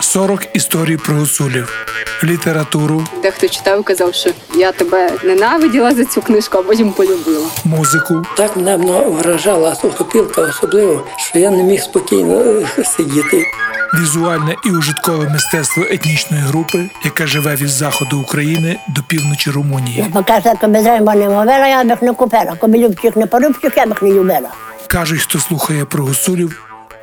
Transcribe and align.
40 0.00 0.46
історій 0.56 0.96
про 0.96 1.14
гуцулів, 1.14 1.86
літературу, 2.24 3.06
Дехто 3.22 3.48
читав 3.48 3.84
казав, 3.84 4.14
що 4.14 4.30
я 4.54 4.72
тебе 4.72 5.10
ненавиділа 5.24 5.94
за 5.94 6.04
цю 6.04 6.22
книжку, 6.22 6.58
а 6.58 6.62
потім 6.62 6.92
полюбила. 6.92 7.46
музику, 7.64 8.22
Так 8.36 8.56
мене 8.56 8.76
воно 8.76 9.10
вражала 9.10 9.74
сухопілка 9.74 10.42
особливо, 10.42 11.06
що 11.16 11.38
я 11.38 11.50
не 11.50 11.62
міг 11.62 11.80
спокійно 11.82 12.34
е, 12.40 12.84
сидіти. 12.84 13.44
візуальне 14.00 14.56
і 14.66 14.70
ужиткове 14.70 15.28
мистецтво 15.28 15.82
етнічної 15.90 16.42
групи, 16.42 16.90
яка 17.04 17.26
живе 17.26 17.54
від 17.54 17.68
заходу 17.68 18.20
України 18.20 18.76
до 18.88 19.02
півночі 19.02 19.50
Румунії. 19.50 20.06
Покаже, 20.12 20.52
коли 20.60 20.82
займа 20.82 21.14
не 21.14 21.28
мовила, 21.28 21.66
я 21.68 21.84
б 21.84 21.88
їх 21.88 22.02
не 22.02 22.12
купила. 22.14 22.56
Коли 22.60 22.78
любчих 22.78 23.16
не 23.16 23.26
порубчих, 23.26 23.72
я 23.76 23.86
б 23.86 23.88
їх 23.88 24.02
не 24.02 24.10
любила. 24.10 24.48
Кажуть, 24.86 25.20
хто 25.20 25.38
слухає 25.38 25.84
про 25.84 26.04
гуцулів, 26.04 26.62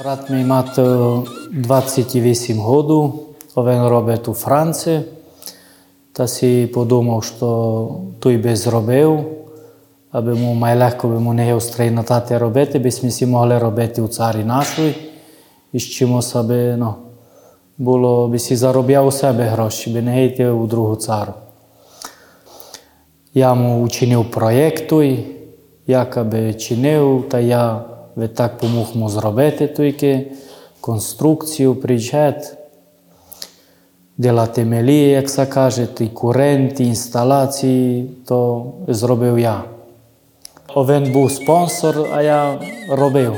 Брат 0.00 0.30
мій 0.30 0.44
мати 0.44 0.82
28 1.52 2.62
років, 2.62 3.12
він 3.56 3.86
робить 3.86 4.28
у 4.28 4.34
Франції. 4.34 5.00
Та 6.12 6.28
сі 6.28 6.66
подумав, 6.66 7.24
що 7.24 7.88
той 8.18 8.36
би 8.36 8.56
зробив, 8.56 9.24
аби 10.10 10.34
му 10.34 10.54
найлегко 10.54 11.08
би 11.08 11.20
му 11.20 11.32
не 11.32 11.54
устрайнатати 11.54 12.38
робити, 12.38 12.78
би 12.78 12.90
ми 13.02 13.08
всі 13.08 13.26
могли 13.26 13.58
робити 13.58 14.02
у 14.02 14.08
царі 14.08 14.44
нашої. 14.44 14.94
І 15.72 15.78
з 15.78 15.82
чимось, 15.82 16.34
аби 16.34 16.76
ну, 16.76 16.94
було, 17.78 18.28
би 18.28 18.38
сі 18.38 18.56
заробляв 18.56 19.06
у 19.06 19.12
себе 19.12 19.44
гроші, 19.44 19.90
би 19.90 20.02
не 20.02 20.24
йти 20.24 20.48
у 20.48 20.66
другу 20.66 20.96
цару. 20.96 21.32
Я 23.34 23.54
му 23.54 23.82
учинив 23.82 24.30
проєкт 24.30 24.92
як 25.86 26.16
аби 26.16 26.54
чинив, 26.54 27.24
та 27.30 27.40
я 27.40 27.84
би 28.18 28.28
так 28.28 28.58
помог 28.58 28.96
му 28.96 29.08
зробити 29.08 29.68
тільки 29.68 30.32
конструкцію, 30.80 31.74
приїжджати, 31.74 32.46
делати 34.16 34.64
мелії, 34.64 35.10
як 35.10 35.30
се 35.30 35.46
каже, 35.46 35.86
ті 35.86 36.06
куренти, 36.06 36.84
інсталяції, 36.84 38.10
то 38.26 38.66
зробив 38.88 39.38
я. 39.38 39.64
Він 40.76 41.12
був 41.12 41.32
спонсор, 41.32 42.08
а 42.12 42.22
я 42.22 42.60
робив. 42.90 43.36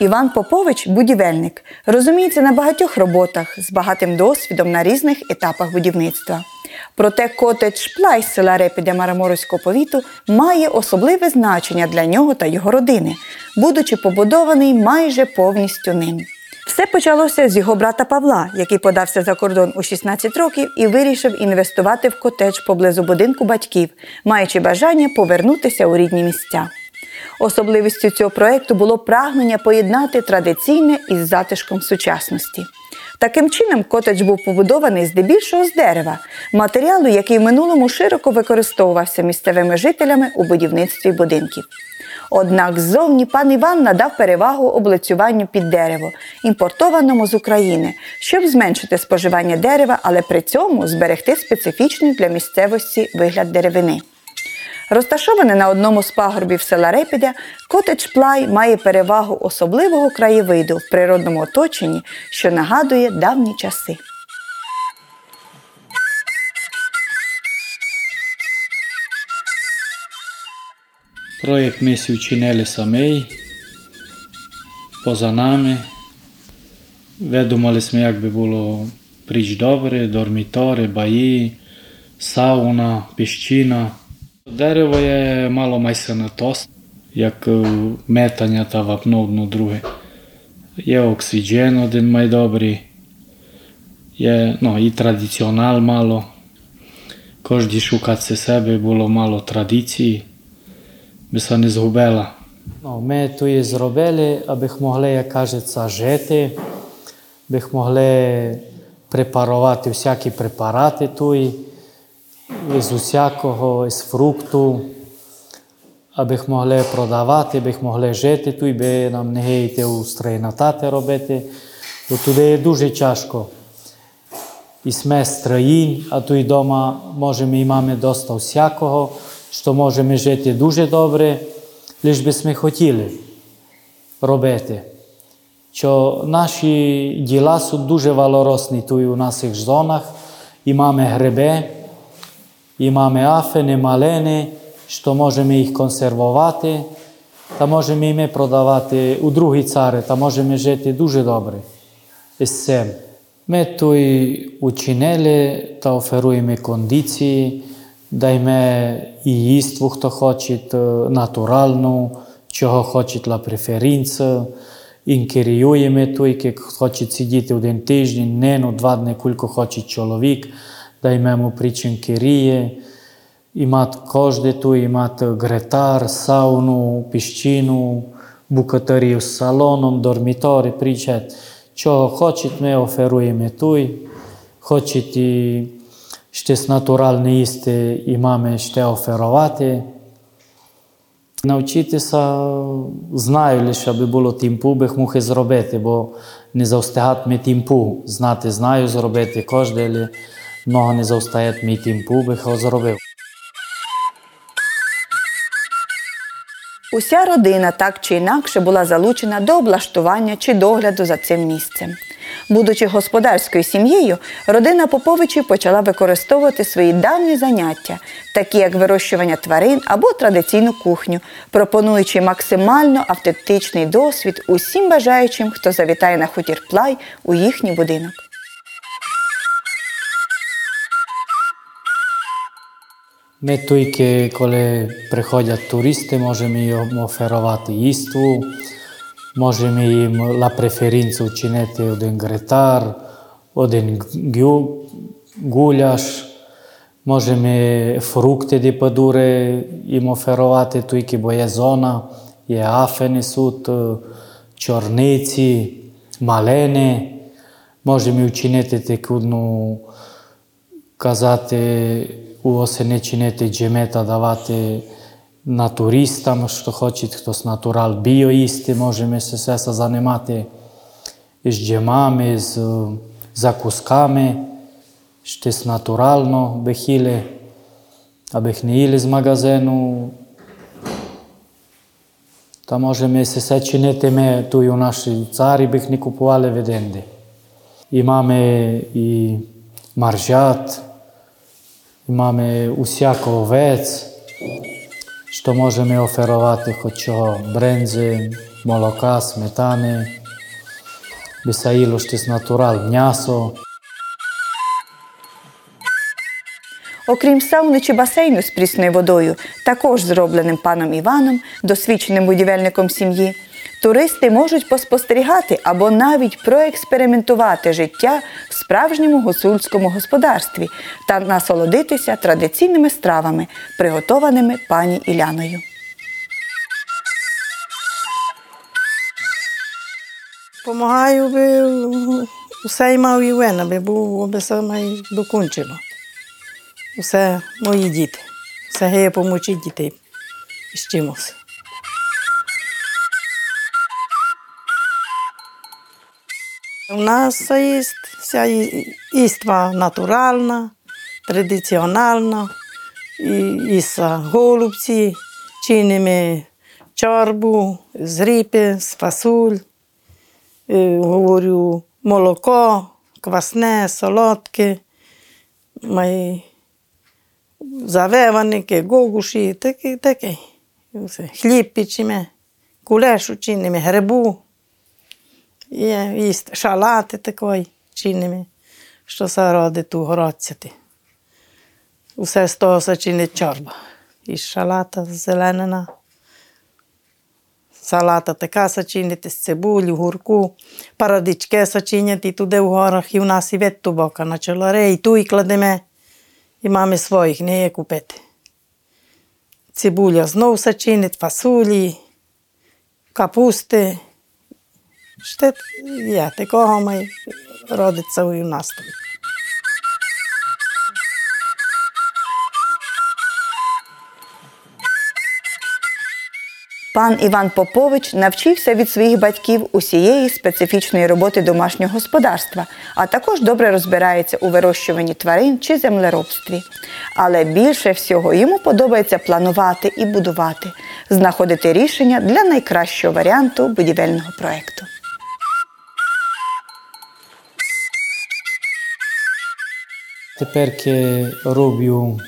Іван 0.00 0.30
Попович 0.30 0.86
будівельник, 0.86 1.64
розуміється 1.86 2.42
на 2.42 2.52
багатьох 2.52 2.96
роботах 2.96 3.58
з 3.58 3.72
багатим 3.72 4.16
досвідом 4.16 4.70
на 4.70 4.82
різних 4.82 5.18
етапах 5.30 5.72
будівництва. 5.72 6.44
Проте 6.94 7.28
котедж 7.28 7.86
Плай 7.96 8.22
з 8.22 8.34
села 8.34 8.58
Репідя 8.58 8.94
Мараморського 8.94 9.62
повіту 9.64 10.02
має 10.28 10.68
особливе 10.68 11.28
значення 11.28 11.86
для 11.86 12.06
нього 12.06 12.34
та 12.34 12.46
його 12.46 12.70
родини, 12.70 13.14
будучи 13.56 13.96
побудований 13.96 14.74
майже 14.74 15.24
повністю 15.24 15.94
ним. 15.94 16.20
Все 16.66 16.86
почалося 16.86 17.48
з 17.48 17.56
його 17.56 17.74
брата 17.74 18.04
Павла, 18.04 18.50
який 18.54 18.78
подався 18.78 19.22
за 19.22 19.34
кордон 19.34 19.72
у 19.76 19.82
16 19.82 20.36
років 20.36 20.70
і 20.76 20.86
вирішив 20.86 21.42
інвестувати 21.42 22.08
в 22.08 22.20
котедж 22.20 22.58
поблизу 22.66 23.02
будинку 23.02 23.44
батьків, 23.44 23.88
маючи 24.24 24.60
бажання 24.60 25.08
повернутися 25.16 25.86
у 25.86 25.96
рідні 25.96 26.22
місця. 26.22 26.68
Особливістю 27.40 28.10
цього 28.10 28.30
проекту 28.30 28.74
було 28.74 28.98
прагнення 28.98 29.58
поєднати 29.58 30.20
традиційне 30.20 30.98
із 31.08 31.28
затишком 31.28 31.80
сучасності. 31.80 32.62
Таким 33.18 33.50
чином, 33.50 33.82
котедж 33.82 34.22
був 34.22 34.44
побудований 34.44 35.06
здебільшого 35.06 35.64
з 35.64 35.72
дерева, 35.74 36.18
матеріалу, 36.52 37.08
який 37.08 37.38
в 37.38 37.42
минулому 37.42 37.88
широко 37.88 38.30
використовувався 38.30 39.22
місцевими 39.22 39.76
жителями 39.76 40.30
у 40.34 40.44
будівництві 40.44 41.12
будинків. 41.12 41.64
Однак 42.30 42.80
ззовні 42.80 43.26
пан 43.26 43.52
Іван 43.52 43.82
надав 43.82 44.16
перевагу 44.16 44.68
облицюванню 44.68 45.46
під 45.46 45.70
дерево, 45.70 46.12
імпортованому 46.44 47.26
з 47.26 47.34
України, 47.34 47.94
щоб 48.20 48.46
зменшити 48.46 48.98
споживання 48.98 49.56
дерева, 49.56 49.98
але 50.02 50.22
при 50.22 50.40
цьому 50.40 50.86
зберегти 50.86 51.36
специфічний 51.36 52.14
для 52.14 52.26
місцевості 52.26 53.10
вигляд 53.14 53.52
деревини. 53.52 54.00
Розташоване 54.90 55.54
на 55.54 55.68
одному 55.68 56.02
з 56.02 56.10
пагорбів 56.10 56.62
села 56.62 56.90
Репідя, 56.90 57.32
котедж 57.68 58.06
Плай 58.06 58.48
має 58.48 58.76
перевагу 58.76 59.38
особливого 59.40 60.10
краєвиду 60.10 60.76
в 60.76 60.90
природному 60.90 61.40
оточенні, 61.40 62.02
що 62.30 62.50
нагадує 62.50 63.10
давні 63.10 63.54
часи. 63.58 63.96
Mi 71.80 71.96
si 71.96 72.12
učinili 72.12 72.64
samej, 72.64 73.26
поза 75.04 75.32
нами. 75.32 75.76
Видумали 77.20 77.80
smo, 77.80 77.98
як 77.98 78.20
би 78.20 78.28
було 78.28 78.88
пріч 79.26 79.56
добре, 79.56 80.06
дормітори, 80.06 80.86
баї, 80.86 81.56
сауна, 82.18 83.02
піщина. 83.16 83.90
Дерево 84.52 84.98
є 84.98 85.48
мало 85.50 85.78
майсенатост, 85.78 86.68
як 87.14 87.48
е, 87.48 87.64
метання 88.08 88.64
та 88.64 88.82
вапно 88.82 89.22
одно 89.22 89.46
друге. 89.46 89.80
Є 90.76 91.00
оксиджен 91.00 91.78
один 91.78 92.10
майдобрий, 92.10 92.80
є 94.16 94.58
ну, 94.60 94.78
і 94.78 94.90
традиціонал 94.90 95.80
мало. 95.80 96.24
Кожді 97.42 97.80
шукати 97.80 98.36
себе 98.36 98.78
було 98.78 99.08
мало 99.08 99.40
традиції 99.40 100.22
би 101.32 101.40
се 101.40 101.58
не 101.58 101.70
згубила. 101.70 102.32
Ну, 102.82 103.00
ми 103.00 103.30
тут 103.38 103.64
зробили, 103.64 104.42
аби 104.46 104.70
могли, 104.80 105.10
як 105.10 105.28
кажеться, 105.28 105.88
жити, 105.88 106.50
би 107.48 107.62
могли 107.72 108.58
препарувати 109.08 109.90
всякі 109.90 110.30
препарати 110.30 111.08
тут, 111.08 111.54
з 112.78 112.92
усякого, 112.92 113.90
з 113.90 114.00
фрукту, 114.00 114.80
аби 116.14 116.38
могли 116.46 116.84
продавати, 116.92 117.60
би 117.60 117.74
могли 117.80 118.14
жити 118.14 118.52
тут, 118.52 118.76
би 118.76 119.10
нам 119.10 119.32
не 119.32 119.64
йти 119.64 119.84
у 119.84 120.04
стройнатати 120.04 120.90
робити. 120.90 121.42
Бо 122.10 122.16
туди 122.16 122.50
є 122.50 122.58
дуже 122.58 122.90
тяжко. 122.90 123.46
І 124.84 124.92
сме 124.92 125.24
строїнь, 125.24 126.04
а 126.10 126.20
тут 126.20 126.44
вдома 126.44 127.00
можемо 127.18 127.54
і 127.56 127.64
маємо 127.64 127.96
доста 127.96 128.34
всякого, 128.34 129.08
що 129.50 129.74
можемо 129.74 130.16
жити 130.16 130.52
дуже 130.52 130.86
добре, 130.86 131.38
лиш 132.04 132.20
би 132.20 132.32
ми 132.44 132.54
хотіли 132.54 133.10
робити. 134.20 134.82
Що 135.72 136.22
наші 136.26 137.08
діла 137.20 137.60
дуже 137.72 138.12
валоросні 138.12 138.82
тут 138.82 139.06
у 139.06 139.16
наших 139.16 139.54
зонах. 139.54 140.02
І 140.64 140.74
маємо 140.74 141.08
гриби, 141.14 141.62
і 142.78 142.90
маємо 142.90 143.30
афини, 143.30 143.76
малини, 143.76 144.46
що 144.86 145.14
можемо 145.14 145.52
їх 145.52 145.72
консервувати, 145.72 146.80
та 147.58 147.66
можемо 147.66 148.04
і 148.04 148.14
ми 148.14 148.28
продавати 148.28 149.16
у 149.22 149.30
другі 149.30 149.62
цари, 149.62 150.02
та 150.02 150.14
можемо 150.14 150.56
жити 150.56 150.92
дуже 150.92 151.22
добре 151.22 151.58
із 152.38 152.64
цим. 152.64 152.86
Ми 153.48 153.64
тут 153.64 153.98
учинили 154.60 155.68
та 155.82 155.92
оферуємо 155.92 156.56
кондиції, 156.62 157.62
даємо 158.10 159.00
і 159.24 159.30
їству, 159.30 159.88
хто 159.88 160.10
хоче 160.10 160.58
натуральну, 161.10 162.10
чого 162.48 162.82
хоче 162.82 163.20
ла 163.26 163.38
преференцію. 163.38 164.46
Інкеріюємо 165.06 166.06
тут, 166.06 166.44
як 166.44 166.60
хоче 166.60 167.06
сидіти 167.06 167.54
один 167.54 167.80
тиждень, 167.80 168.38
не 168.38 168.58
ну 168.58 168.72
два 168.72 168.96
дні, 168.96 169.16
кілько 169.22 169.48
хоче 169.48 169.82
чоловік, 169.82 170.48
даємо 171.04 171.28
йому 171.28 171.50
причинкеріє. 171.50 172.70
І 173.54 173.66
мати 173.66 173.98
кожне 174.08 174.52
тут, 174.52 174.78
і 174.82 174.88
мати 174.88 175.26
гретар, 175.26 176.10
сауну, 176.10 177.04
піщину, 177.10 178.04
букатарів 178.50 179.20
з 179.20 179.36
салоном, 179.36 180.02
дорміторі, 180.02 180.70
приїжджають. 180.70 181.34
Чого 181.74 182.08
хочуть, 182.08 182.60
ми 182.60 182.76
оферуємо 182.76 183.48
туй. 183.48 183.98
Хочуть 184.60 185.16
і 185.16 185.68
щось 186.30 186.68
натуральне 186.68 187.34
їсти, 187.34 188.02
і 188.06 188.18
мами 188.18 188.58
ще 188.58 188.84
оферувати. 188.84 189.82
Навчитися 191.44 192.48
знаю 193.12 193.66
лише, 193.66 193.90
аби 193.90 194.06
було 194.06 194.32
тімпу, 194.32 194.74
бих 194.74 194.98
мухи 194.98 195.20
зробити, 195.20 195.78
бо 195.78 196.08
не 196.54 196.66
завстигатиме 196.66 197.38
тімпу. 197.38 198.02
Знати, 198.06 198.50
знаю 198.50 198.88
зробити 198.88 199.42
кожен, 199.42 199.78
але 199.78 200.08
много 200.66 200.92
не 200.92 201.04
завстаєтиме 201.04 201.76
тімпу, 201.76 202.22
бих 202.22 202.38
його 202.38 202.56
зробив. 202.56 202.96
Уся 206.92 207.24
родина 207.24 207.70
так 207.70 208.00
чи 208.00 208.14
інакше 208.14 208.60
була 208.60 208.84
залучена 208.84 209.40
до 209.40 209.58
облаштування 209.58 210.36
чи 210.36 210.54
догляду 210.54 211.04
за 211.04 211.16
цим 211.16 211.46
місцем. 211.46 211.94
Будучи 212.48 212.86
господарською 212.86 213.64
сім'єю, 213.64 214.18
родина 214.46 214.86
Поповичів 214.86 215.46
почала 215.46 215.80
використовувати 215.80 216.64
свої 216.64 216.92
давні 216.92 217.36
заняття, 217.36 217.98
такі 218.34 218.58
як 218.58 218.74
вирощування 218.74 219.36
тварин 219.36 219.80
або 219.86 220.12
традиційну 220.12 220.72
кухню, 220.72 221.20
пропонуючи 221.50 222.20
максимально 222.20 223.04
автентичний 223.08 223.86
досвід 223.86 224.44
усім 224.48 224.90
бажаючим, 224.90 225.50
хто 225.50 225.72
завітає 225.72 226.16
на 226.16 226.26
хутір 226.26 226.62
плай 226.70 226.96
у 227.24 227.34
їхній 227.34 227.72
будинок. 227.72 228.23
Ме 233.44 233.58
тој 233.60 233.90
ке 233.92 234.06
коле 234.32 234.88
преходјат 235.10 235.66
туристи, 235.68 236.16
може 236.16 236.46
ми 236.48 236.62
им 236.64 237.02
оферовати 237.04 237.74
иству, 237.90 238.40
може 239.36 239.68
ми 239.70 239.84
им 239.84 240.40
ла 240.40 240.48
преференца 240.56 241.24
учинете 241.24 241.90
оден 241.92 242.16
гретар, 242.16 242.94
оден 243.54 243.98
гју, 244.00 244.88
гуљаш, 245.36 246.24
може 247.04 247.36
ми 247.36 248.00
фрукти 248.00 248.58
ди 248.58 248.72
падуре 248.72 249.60
им 249.84 250.08
оферовате, 250.08 250.80
тој 250.80 251.04
ке 251.04 251.20
бо 251.20 251.36
зона, 251.44 252.08
е 252.48 252.64
афени 252.64 253.22
сут, 253.22 253.68
чорници, 254.56 255.84
малене, 256.20 257.20
може 257.84 258.12
ми 258.12 258.24
учинете 258.24 258.80
текудно 258.80 259.80
казате 260.96 262.24
уо 262.44 262.66
се 262.66 262.84
не 262.84 263.00
чинете 263.00 263.50
джемета, 263.50 264.04
давате 264.04 264.82
натуристам 265.46 266.48
што 266.48 266.72
хочит, 266.72 267.14
хто 267.14 267.32
с 267.32 267.44
натурал 267.44 268.00
био 268.00 268.30
исти, 268.30 268.74
можеме 268.74 269.20
се 269.20 269.38
се 269.38 269.58
са 269.58 269.72
занемате 269.72 270.46
с 271.44 271.56
джемами, 271.56 272.40
с 272.40 272.60
закусками, 273.34 274.36
ще 275.24 275.52
с 275.52 275.64
натурално 275.64 276.60
бехиле, 276.64 277.26
а 278.32 278.40
бех 278.40 278.62
не 278.62 278.84
или 278.84 278.98
с 278.98 279.06
магазену, 279.06 280.10
Та 282.66 282.78
можеме 282.78 283.24
се 283.24 283.40
се 283.40 283.60
чинете 283.60 284.08
ме 284.10 284.48
туј 284.48 284.72
у 284.72 284.76
наши 284.76 285.28
цари 285.32 285.66
бих 285.68 285.88
ни 285.92 286.00
купувале 286.00 286.48
веденде. 286.50 287.04
Имаме 287.92 288.80
и 288.94 289.38
маржат, 289.96 290.80
і 292.08 292.12
маємо 292.12 292.74
усяко 292.74 293.30
овець, 293.30 294.06
що 295.30 295.54
можемо 295.54 296.04
оферувати 296.04 296.72
хоч 296.72 296.98
чого, 296.98 297.40
брензи, 297.54 298.30
молока, 298.64 299.20
сметани, 299.20 300.06
бисаїло 301.46 301.98
щось 301.98 302.26
натурал, 302.26 302.90
м'ясо. 302.90 303.52
Окрім 307.08 307.40
сауни 307.40 307.80
чи 307.80 307.92
басейну 307.92 308.42
з 308.42 308.50
прісною 308.50 308.92
водою, 308.92 309.36
також 309.66 310.02
зробленим 310.02 310.56
паном 310.56 310.94
Іваном, 310.94 311.40
досвідченим 311.62 312.26
будівельником 312.26 312.90
сім'ї, 312.90 313.34
туристи 313.84 314.30
можуть 314.30 314.68
поспостерігати 314.68 315.60
або 315.64 315.90
навіть 315.90 316.42
проекспериментувати 316.44 317.72
життя 317.72 318.22
в 318.50 318.54
справжньому 318.54 319.20
гуцульському 319.20 319.88
господарстві 319.88 320.68
та 321.08 321.20
насолодитися 321.20 322.16
традиційними 322.16 322.90
стравами, 322.90 323.46
приготованими 323.78 324.54
пані 324.68 324.96
Іляною. 324.96 325.60
Помагаю 330.64 331.28
би 331.28 331.62
усе 332.64 332.94
й 332.94 332.98
мав 332.98 333.22
і 333.22 333.32
вен, 333.32 333.60
аби 333.60 333.80
був 333.80 334.22
аби 334.22 334.40
саме 334.40 334.82
й 334.82 335.02
докінчено. 335.12 335.78
Усе 336.98 337.40
мої 337.62 337.90
діти. 337.90 338.18
Все 338.70 338.86
геє 338.86 339.10
помочі 339.10 339.54
дітей 339.54 339.92
з 340.74 340.88
чимось. 340.88 341.43
У 346.94 346.96
нас 346.96 347.40
все 347.40 347.74
є 347.76 347.82
вся 348.20 348.44
іства 349.14 349.72
натуральна, 349.72 350.70
традиціональна, 351.28 352.48
і, 353.20 353.56
іса 353.76 354.16
голубці, 354.16 355.14
чинимо 355.66 356.42
чорбу 356.94 357.78
з 357.94 358.20
ріпи, 358.20 358.76
з 358.80 358.94
фасуль, 358.94 359.56
е, 360.68 360.98
говорю, 360.98 361.82
молоко, 362.02 362.88
квасне, 363.20 363.88
солодке, 363.88 364.78
май 365.82 366.44
завеваники, 367.86 368.82
гогуші, 368.82 369.54
таке, 369.54 369.96
таке. 369.96 370.36
Хліб 371.40 371.74
печемо, 371.74 372.26
кулешу 372.84 373.36
чинимо, 373.36 373.78
грибу. 373.78 374.44
Є 375.74 376.14
їсти 376.16 376.54
шалати 376.54 377.18
такої 377.18 377.66
чинимо, 377.94 378.46
що 379.04 379.28
се 379.28 379.52
родить 379.52 379.88
ту 379.88 380.04
городцяти. 380.04 380.70
Усе 382.16 382.48
з 382.48 382.56
того 382.56 382.80
се 382.80 382.96
чинить 382.96 383.38
чорба. 383.38 383.74
І 384.26 384.36
шалата 384.36 385.04
зеленена. 385.04 385.86
Салата 387.72 388.34
така 388.34 388.68
сачинити 388.68 389.30
з 389.30 389.36
цибулю, 389.36 389.96
гурку, 389.96 390.54
парадички 390.96 391.66
сачиняти 391.66 392.32
туди 392.32 392.60
в 392.60 392.68
горах, 392.68 393.14
і 393.14 393.20
в 393.20 393.24
нас 393.24 393.52
і 393.52 393.58
від 393.58 393.82
ту 393.82 393.92
бока 393.92 394.24
на 394.24 394.38
чолоре, 394.38 394.92
і 394.92 394.96
ту 394.96 395.16
і 395.16 395.24
кладемо, 395.24 395.80
і 396.62 396.68
маємо 396.68 396.96
своїх, 396.96 397.40
не 397.40 397.62
є 397.62 397.70
купити. 397.70 398.14
Цибуля 399.72 400.26
знов 400.26 400.58
сачинить, 400.58 401.14
фасулі, 401.14 401.96
капусти. 403.12 403.98
Ще 405.24 405.52
є, 406.08 406.30
такого 406.36 406.80
ми 406.80 407.06
родиться 407.70 408.24
у 408.24 408.32
нас. 408.32 408.70
Пан 416.94 417.18
Іван 417.20 417.50
Попович 417.50 418.14
навчився 418.14 418.74
від 418.74 418.90
своїх 418.90 419.18
батьків 419.18 419.68
усієї 419.72 420.28
специфічної 420.28 421.06
роботи 421.06 421.42
домашнього 421.42 421.92
господарства, 421.92 422.66
а 422.94 423.06
також 423.06 423.40
добре 423.40 423.70
розбирається 423.70 424.36
у 424.36 424.48
вирощуванні 424.48 425.14
тварин 425.14 425.58
чи 425.58 425.78
землеробстві. 425.78 426.62
Але 427.16 427.44
більше 427.44 427.92
всього 427.92 428.34
йому 428.34 428.58
подобається 428.58 429.18
планувати 429.18 429.90
і 429.96 430.04
будувати, 430.04 430.72
знаходити 431.10 431.72
рішення 431.72 432.20
для 432.20 432.42
найкращого 432.42 433.14
варіанту 433.14 433.68
будівельного 433.68 434.30
проекту. 434.38 434.86
Тепер 440.38 440.72
роблю 441.44 442.20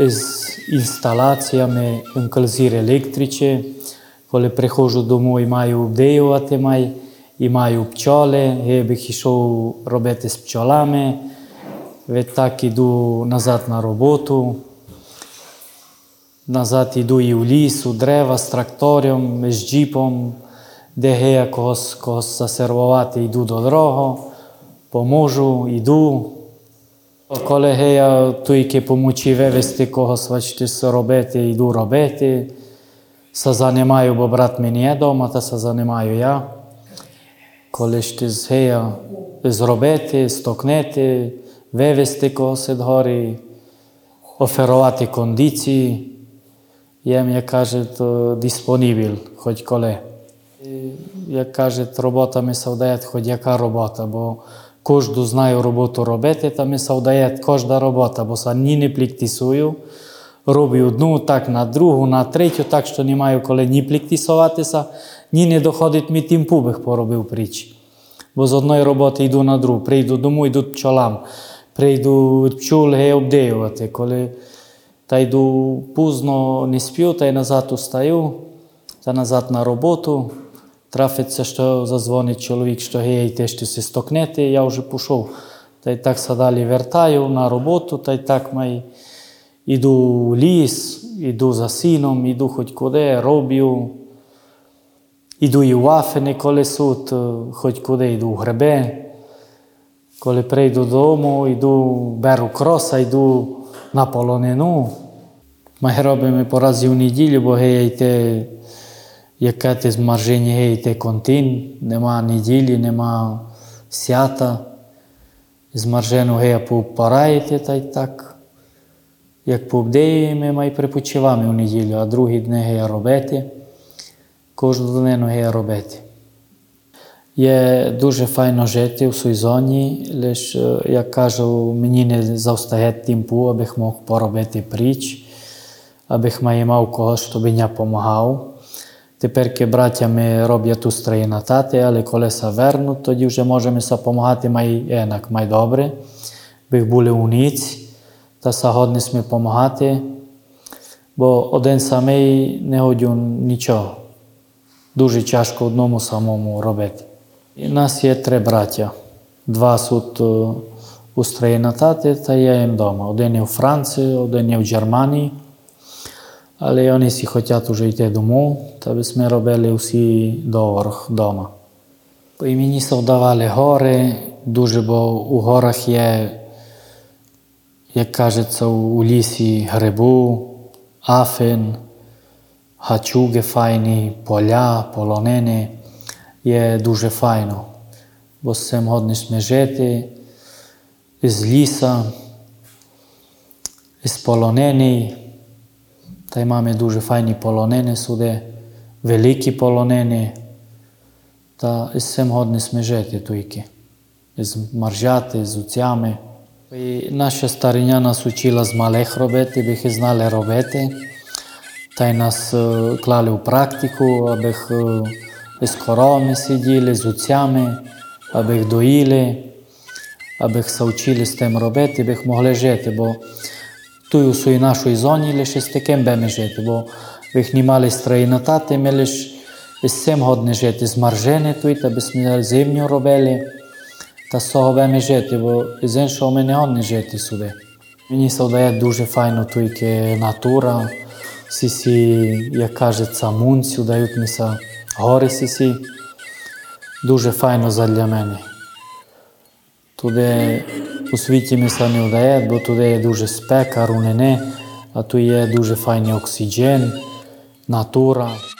з 0.00 0.48
інсталяціями 0.68 2.00
інклюзір 2.16 2.74
електричі. 2.74 3.64
Коли 4.30 4.48
приходжу 4.48 5.00
дому 5.00 5.40
і 5.40 5.46
маю 5.46 5.80
обдіювати, 5.80 6.58
май, 6.58 6.92
і 7.38 7.48
маю 7.48 7.84
пчоли, 7.84 8.38
я 8.66 8.84
би 8.84 8.94
йшов 8.94 9.76
робити 9.84 10.28
з 10.28 10.36
пчолами. 10.36 11.18
Відтак 12.08 12.64
іду 12.64 13.24
назад 13.24 13.62
на 13.68 13.80
роботу. 13.80 14.56
Назад 16.46 16.92
іду 16.94 17.20
і 17.20 17.34
в 17.34 17.44
ліс, 17.44 17.86
у 17.86 17.92
дерева 17.92 18.38
з 18.38 18.48
трактором, 18.48 19.52
з 19.52 19.68
джіпом, 19.68 20.34
де 20.96 21.32
я 21.32 21.46
когось, 21.46 21.94
когось 21.94 22.38
засервувати, 22.38 23.24
йду 23.24 23.44
до 23.44 23.60
дорогу, 23.60 24.24
поможу, 24.90 25.68
йду. 25.68 26.30
Коли 27.38 27.68
я 27.68 28.32
тільки 28.32 28.80
помочі 28.80 29.34
вивезти 29.34 29.86
когось, 29.86 30.30
бачите, 30.30 30.66
що 30.66 30.92
робити, 30.92 31.50
йду 31.50 31.72
робити. 31.72 32.52
се 33.32 33.52
займаю, 33.52 34.14
бо 34.14 34.28
брат 34.28 34.60
не 34.60 34.82
є 34.82 34.94
вдома, 34.94 35.28
та 35.28 35.40
се 35.40 35.58
займаю 35.58 36.16
я. 36.16 36.42
Коли 37.70 38.02
ж 38.02 38.18
ти 38.18 38.28
згея 38.28 38.92
зробити, 39.44 40.28
стокнити, 40.28 41.32
вивезти 41.72 42.30
когось 42.30 42.68
від 42.68 42.80
гори, 42.80 43.38
оферувати 44.38 45.06
кондиції, 45.06 46.16
єм, 47.04 47.30
як 47.30 47.46
кажуть, 47.46 48.00
диспонібіль, 48.38 49.16
хоч 49.36 49.62
коли. 49.62 49.98
Як 51.28 51.52
кажуть, 51.52 51.98
робота 51.98 52.40
ми 52.40 52.52
вдає, 52.66 52.98
хоч 53.04 53.26
яка 53.26 53.56
робота, 53.56 54.06
бо 54.06 54.36
кожну 54.82 55.24
знаю 55.24 55.62
роботу 55.62 56.04
робити, 56.04 56.50
та 56.50 56.64
ми 56.64 56.76
вдає 56.76 57.38
кожна 57.42 57.80
робота, 57.80 58.24
бо 58.24 58.36
са 58.36 58.54
ні 58.54 58.76
не 58.76 58.88
пліктісую, 58.88 59.74
роблю 60.46 60.86
одну, 60.86 61.18
так 61.18 61.48
на 61.48 61.64
другу, 61.64 62.06
на 62.06 62.24
третю, 62.24 62.64
так 62.64 62.86
що 62.86 63.04
не 63.04 63.16
маю 63.16 63.42
коли 63.42 63.66
ні 63.66 63.82
пліктісуватися, 63.82 64.84
ні 65.32 65.46
не 65.46 65.60
доходить 65.60 66.10
мій 66.10 66.22
тим 66.22 66.44
пубих 66.44 66.82
поробив 66.82 67.24
притч. 67.24 67.74
Бо 68.34 68.46
з 68.46 68.52
одної 68.52 68.82
роботи 68.82 69.24
йду 69.24 69.42
на 69.42 69.58
другу, 69.58 69.80
прийду 69.80 70.16
дому, 70.16 70.46
йду 70.46 70.62
пчолам, 70.62 71.18
прийду 71.72 72.50
пчул 72.58 72.94
гей 72.94 73.12
обдеювати. 73.12 73.88
Коли 73.88 74.30
та 75.06 75.18
йду 75.18 75.82
пізно 75.96 76.66
не 76.66 76.80
сплю, 76.80 77.12
та 77.12 77.26
й 77.26 77.32
назад 77.32 77.72
устаю, 77.72 78.32
та 79.04 79.12
назад 79.12 79.50
на 79.50 79.64
роботу. 79.64 80.30
Трафиться, 80.90 81.44
що 81.44 81.86
зазвонить 81.86 82.40
чоловік, 82.40 82.80
що 82.80 82.98
гей, 82.98 83.26
йти 83.26 83.48
ще 83.48 83.66
си 83.66 83.82
стокнете, 83.82 84.42
я 84.42 84.64
вже 84.64 84.82
пішов. 84.82 85.30
Та 85.82 85.90
й 85.90 85.96
так 85.96 86.18
се 86.18 86.34
далі 86.34 86.66
вертаю 86.66 87.28
на 87.28 87.48
роботу, 87.48 87.98
та 87.98 88.12
й 88.12 88.18
так 88.18 88.52
май 88.52 88.82
іду 89.66 90.26
в 90.26 90.36
ліс, 90.36 91.04
іду 91.20 91.52
за 91.52 91.68
сіном, 91.68 92.26
іду 92.26 92.48
хоч 92.48 92.72
куди, 92.72 93.20
роблю. 93.20 93.90
Іду 95.40 95.62
і 95.62 95.74
в 95.74 95.88
Афини, 95.88 96.34
коли 96.34 96.64
хоч 97.52 97.78
куди 97.78 98.12
йду 98.12 98.30
в 98.30 98.36
гребе. 98.36 99.04
Коли 100.18 100.42
прийду 100.42 100.84
додому, 100.84 101.48
йду, 101.48 101.94
беру 102.18 102.48
кроса, 102.48 102.98
йду 102.98 103.56
на 103.92 104.06
полонину. 104.06 104.90
Ми 105.80 105.94
робимо 106.02 106.44
по 106.44 106.60
разі 106.60 106.88
в 106.88 106.94
неділю, 106.94 107.40
бо 107.40 107.50
гей, 107.50 107.86
йти, 107.86 108.46
яке 109.40 109.74
ти 109.74 109.90
змаржені, 109.90 110.72
йти 110.72 110.94
контин, 110.94 111.76
нема 111.80 112.22
неділі, 112.22 112.78
нема 112.78 113.40
свята. 113.88 114.58
Змаржену 115.74 116.36
гея 116.36 116.58
попораєте, 116.58 117.58
та 117.58 117.74
й 117.74 117.80
так. 117.80 118.36
Як 119.46 119.68
пообдеємо, 119.68 120.52
ми 120.52 120.70
припочиваємо 120.70 121.50
в 121.50 121.52
неділю, 121.52 121.94
а 121.94 122.06
другі 122.06 122.40
дні 122.40 122.58
гея 122.58 122.88
робити 122.88 123.44
кожну 124.60 125.00
днину 125.00 125.26
гея 125.26 125.52
робити. 125.52 125.96
Є 127.36 127.90
дуже 128.00 128.26
файно 128.26 128.66
жити 128.66 129.08
в 129.08 129.14
сезоні, 129.14 130.12
лише, 130.14 130.78
як 130.86 131.10
кажу, 131.10 131.72
мені 131.72 132.04
не 132.04 132.36
завстає 132.36 132.92
тимпу, 132.92 133.44
абих 133.44 133.78
мог 133.78 134.02
поробити 134.04 134.64
притч, 134.70 135.24
абих 136.08 136.42
має 136.42 136.64
мав 136.64 136.92
когось, 136.92 137.22
хто 137.22 137.40
мені 137.40 137.62
допомагав. 137.62 138.59
Тепер 139.20 139.68
браття 139.68 140.08
ми 140.08 140.46
роблять 140.46 140.80
тут 140.80 140.94
строїна 140.94 141.40
тати, 141.40 141.78
але 141.78 142.02
коли 142.02 142.30
се 142.30 142.50
вернуть, 142.50 143.02
тоді 143.02 143.26
вже 143.26 143.44
можемо 143.44 143.80
допомагати 143.90 144.48
май 144.48 144.86
енак, 144.90 145.30
май 145.30 145.46
добре. 145.46 145.92
Бих 146.70 146.88
були 146.88 147.10
униць, 147.10 147.78
та 148.40 148.52
се 148.52 148.68
годні 148.68 149.00
допомагати, 149.12 149.98
бо 151.16 151.54
один 151.54 151.80
самий 151.80 152.60
не 152.60 152.80
годю 152.80 153.14
нічого 153.40 153.96
дуже 154.94 155.22
тяжко 155.22 155.66
одному 155.66 156.00
самому 156.00 156.62
робити. 156.62 157.04
І 157.56 157.68
нас 157.68 158.04
є 158.04 158.14
три 158.14 158.38
браття. 158.38 158.90
Два 159.46 159.78
тут 159.78 160.20
у 161.14 161.24
Строїна 161.24 161.72
тати, 161.72 162.14
та 162.14 162.34
я 162.34 162.60
їм 162.60 162.72
вдома. 162.72 163.08
Один 163.08 163.34
є 163.34 163.42
в 163.42 163.46
Франції, 163.46 164.16
один 164.16 164.50
є 164.50 164.58
в 164.58 164.62
Германії. 164.62 165.32
Але 166.60 166.92
вони 166.92 167.06
всі 167.06 167.26
хочуть 167.26 167.70
вже 167.70 167.88
йти 167.88 168.10
дому, 168.10 168.70
та 168.78 168.94
ми 169.16 169.28
робили 169.28 169.72
всі 169.74 170.30
договор 170.44 171.04
вдома. 171.08 171.48
І 172.40 172.56
мені 172.56 172.80
се 172.80 172.94
вдавали 172.94 173.46
гори, 173.46 174.16
дуже, 174.44 174.82
бо 174.82 175.12
у 175.12 175.40
горах 175.40 175.88
є, 175.88 176.30
як 177.94 178.12
кажеться, 178.12 178.66
у 178.66 179.04
лісі 179.04 179.68
грибу, 179.72 180.48
афин, 181.06 181.74
гачуги 182.78 183.42
файні, 183.42 184.12
поля, 184.24 184.84
полонини 184.94 185.68
є 186.44 186.78
дуже 186.78 187.10
файно, 187.10 187.64
бо 188.42 188.54
з 188.54 188.68
цим 188.68 188.88
годні 188.88 189.14
ми 189.30 189.40
жити 189.40 190.08
з 191.22 191.44
ліса, 191.44 192.04
з 194.04 194.18
полонини. 194.18 195.16
Та 196.30 196.40
й 196.40 196.44
маємо 196.44 196.74
дуже 196.74 197.00
файні 197.00 197.34
полонини 197.34 197.96
сюди, 197.96 198.40
великі 199.02 199.50
полонини. 199.50 200.32
Та 201.56 201.90
з 201.94 202.04
цим 202.04 202.30
годні 202.30 202.58
ми 202.72 202.82
жити 202.82 203.20
тільки. 203.20 203.64
З 204.36 204.74
маржати, 204.74 205.44
з 205.44 205.56
уцями. 205.56 206.18
І 206.72 207.08
наша 207.10 207.48
стариня 207.48 208.00
нас 208.00 208.26
учила 208.26 208.64
з 208.64 208.74
малих 208.74 209.16
робити, 209.16 209.62
би 209.62 209.68
їх 209.70 209.90
знали 209.90 210.28
робити. 210.28 210.90
Та 211.96 212.08
й 212.08 212.12
нас 212.12 212.54
е, 212.54 212.96
клали 213.04 213.30
у 213.30 213.38
практику, 213.38 214.26
аби 214.26 214.54
е, 214.70 215.66
з 215.66 215.70
коровами 215.70 216.36
сиділи, 216.36 216.94
з 216.94 217.06
уцями, 217.06 217.76
аби 218.32 218.56
їх 218.56 218.68
доїли, 218.68 219.36
аби 220.40 220.56
їх 220.56 220.70
се 220.70 220.84
вчили 220.84 221.26
з 221.26 221.34
тим 221.34 221.58
робити, 221.58 222.02
аби 222.02 222.10
їх 222.10 222.26
тут 224.10 224.26
у 224.26 224.34
своїй 224.34 224.58
нашій 224.58 224.96
зоні 224.96 225.32
лише 225.32 225.60
жити, 226.28 226.62
бо 226.62 226.84
ви 227.34 227.40
їх 227.40 227.54
не 227.54 227.62
мали 227.62 227.90
строїнатати, 227.90 228.78
ми 228.78 228.90
лише 228.90 229.30
з 229.84 230.04
цим 230.04 230.22
годні 230.22 230.54
жити, 230.54 230.86
з 230.86 230.98
маржини 230.98 231.54
тут, 231.62 231.84
аби 231.84 231.98
ми 232.14 232.42
зимню 232.42 232.88
робили, 232.88 233.52
та 234.32 234.40
з 234.40 234.50
цього 234.50 234.72
будемо 234.72 235.00
жити, 235.00 235.38
бо 235.38 235.66
з 235.82 235.96
іншого 235.96 236.30
ми 236.30 236.44
не 236.44 236.54
годні 236.54 236.82
жити 236.82 237.18
сюди. 237.18 237.52
Мені 238.10 238.30
се 238.30 238.42
вдає 238.42 238.80
дуже 238.80 239.06
файно 239.06 239.44
тут 239.44 239.82
натура, 240.18 240.90
сісі, 241.48 241.90
як 242.52 242.74
кажеться, 242.74 243.30
мунцю, 243.30 243.84
дають 243.84 244.16
міса 244.16 244.58
гори 244.96 245.30
сісі. 245.30 245.74
Дуже 247.04 247.32
файно 247.32 247.70
задля 247.70 248.06
мене. 248.06 248.38
Туди 249.96 250.64
у 251.12 251.16
світі 251.16 251.56
міса 251.56 251.88
не 251.88 252.08
вдає, 252.08 252.48
бо 252.48 252.58
туди 252.58 252.90
є 252.90 252.98
дуже 252.98 253.26
спека, 253.26 253.86
рунини, 253.86 254.40
а 254.94 255.02
тут 255.02 255.20
є 255.20 255.46
дуже 255.46 255.76
файний 255.76 256.12
оксиген, 256.12 256.92
натура.– 257.68 258.30